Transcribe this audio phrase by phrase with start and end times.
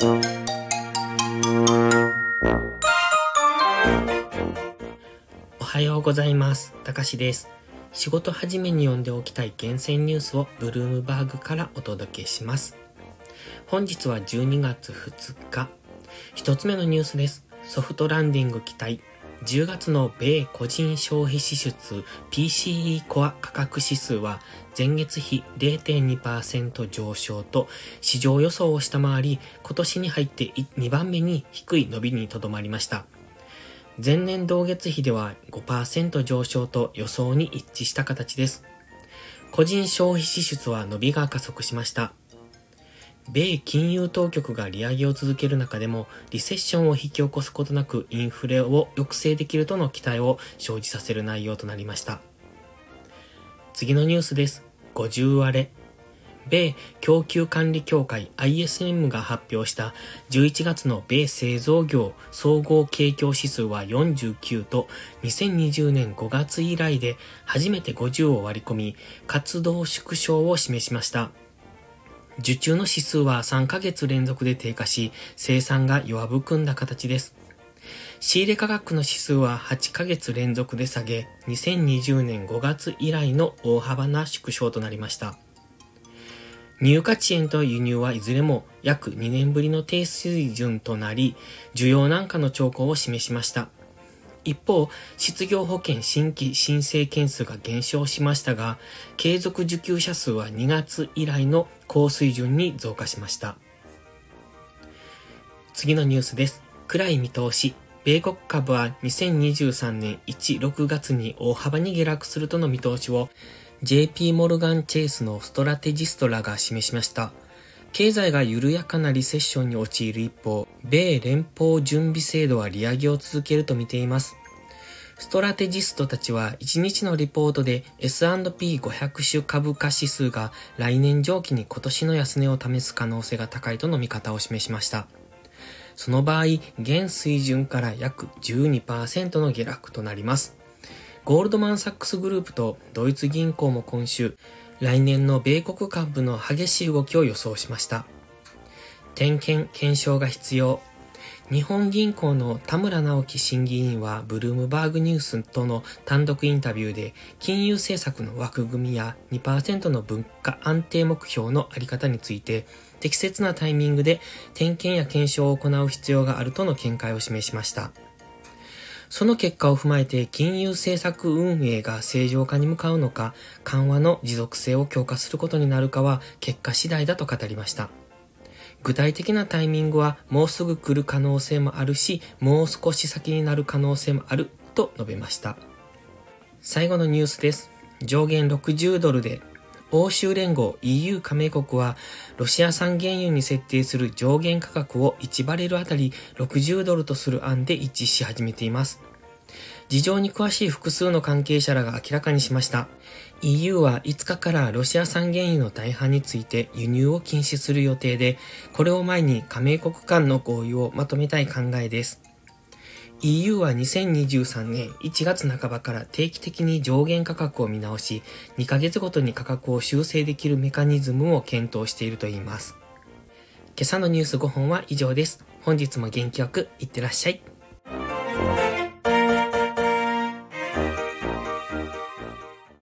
[0.00, 0.04] お
[5.64, 6.72] はようございます。
[6.84, 7.50] たかしです。
[7.92, 12.76] 仕事始めに読んでおきたい厳選ニュースをブルームバーグからお届けします。
[13.66, 15.68] 本日は12月2日。
[16.36, 17.44] 一つ目のニュースです。
[17.64, 19.00] ソフトランディング期待。
[19.44, 24.40] 10月の米個人消費支出 PCE コア価格指数は
[24.76, 27.68] 前月比0.2%上昇と
[28.00, 33.04] 市場予想を下回り今年に入って2番目に低い伸びにとどまりました。
[34.04, 38.64] 前年同月比では5%上昇と予想に一致した形です。
[39.50, 42.12] 個人消費支出は伸びが加速しました。
[43.30, 52.20] 米金融当局が利上げを続ける中でも、リセッションを引き起こすことなくインフレを抑制できるとの期待を生じさせる内容となりました。
[53.74, 54.64] 次のニュースです。
[54.94, 55.70] 50割れ。
[56.48, 59.94] 米供給管理協会 ISM が発表した
[60.30, 64.88] 11月の米製造業総合景況指数は49と
[65.22, 71.30] 2020年5月以来で初めて50を割り込み活動縮小を示しました。
[72.38, 77.34] 受注の指数は3ヶ月連続で低下し生産が弱含んだ形です。
[78.20, 85.38] 仕入れ価格の指数は8ヶ月連続で下げ2020年5月以来の大幅な縮小となりました。
[86.80, 91.34] 入荷遅延と輸入はいずれも約2年ぶりの低水準となり、
[91.74, 93.68] 需要軟化の兆候を示しました。
[94.48, 98.78] 一方、失業保険新規申請件数が減少しましたが、
[99.16, 103.56] 継続受給者数は2月以来の高水準に増加しました。
[105.74, 106.62] 次のニュースです。
[106.86, 107.74] 暗い見通し。
[108.04, 113.28] 米国株は2023年1、6月に大幅に下落するとの見通しを
[113.82, 117.32] JP モルガン・チェイスのストラテジストらが示しました。
[117.98, 124.36] 経済が緩やかなリセッションに陥る一方、米連邦準備制度は利上げを続けると見ています。
[125.18, 135.08] ストラテジストたちは1日のリポートで S&P500 種株価指数が来年上期に今年の安値を試す可能性が高いとの見方を示しました。
[135.96, 136.44] その場合、
[136.78, 140.56] 現水準から約12%の下落となります。
[141.24, 144.38] ゴールドマンサックスグループとドイツ銀行も今週、
[144.80, 148.04] 来年の米国株の激しい動きを予想しました。
[149.14, 150.80] 点検、検証が必要。
[151.50, 162.66] 日本銀行の田村直樹審議員はブルームバーグニュースとの単独インタビューで金融政策の枠組みや2%の物価安定目標のあり方について
[163.00, 164.20] 適切なタイミングで
[164.52, 167.92] 点検や検証を行う必要があるとの見解を示しました。
[169.10, 177.88] その結果を踏まえて金融政策運営が正常化に向かうのか、緩和の持続性を強化することになるかは結果次第だと語りました。
[178.82, 185.56] 具体的なタイミングはもうすぐ来る可能性もあるし、もう少し先になる可能性もあると述べました。
[186.60, 187.70] 最後のニュースです。
[188.02, 189.40] 上限60ドルで
[189.90, 191.96] 欧州連合 EU 加盟国は
[192.36, 199.00] ロシア産原油に設定する上限価格を1バレルあたり60ドルとする案で一致し始めています。
[199.88, 202.88] 事情に詳しい複数の関係者らが明らかにしました。
[203.40, 208.36] EU は5日からロシア産原油の大半について輸入を禁止する予定で、
[208.74, 212.27] これを前に加盟国間の合意をまとめたい考えです。
[213.20, 218.22] EU は2023年1月半ばから定期的に上限価格を見直し、
[218.58, 222.76] 2ヶ月ごとに価格を修正できるメカニズムを検討しているといいます。
[223.76, 225.44] 今朝のニュース5本は以上です。
[225.62, 227.40] 本日も元気よくいってらっしゃい。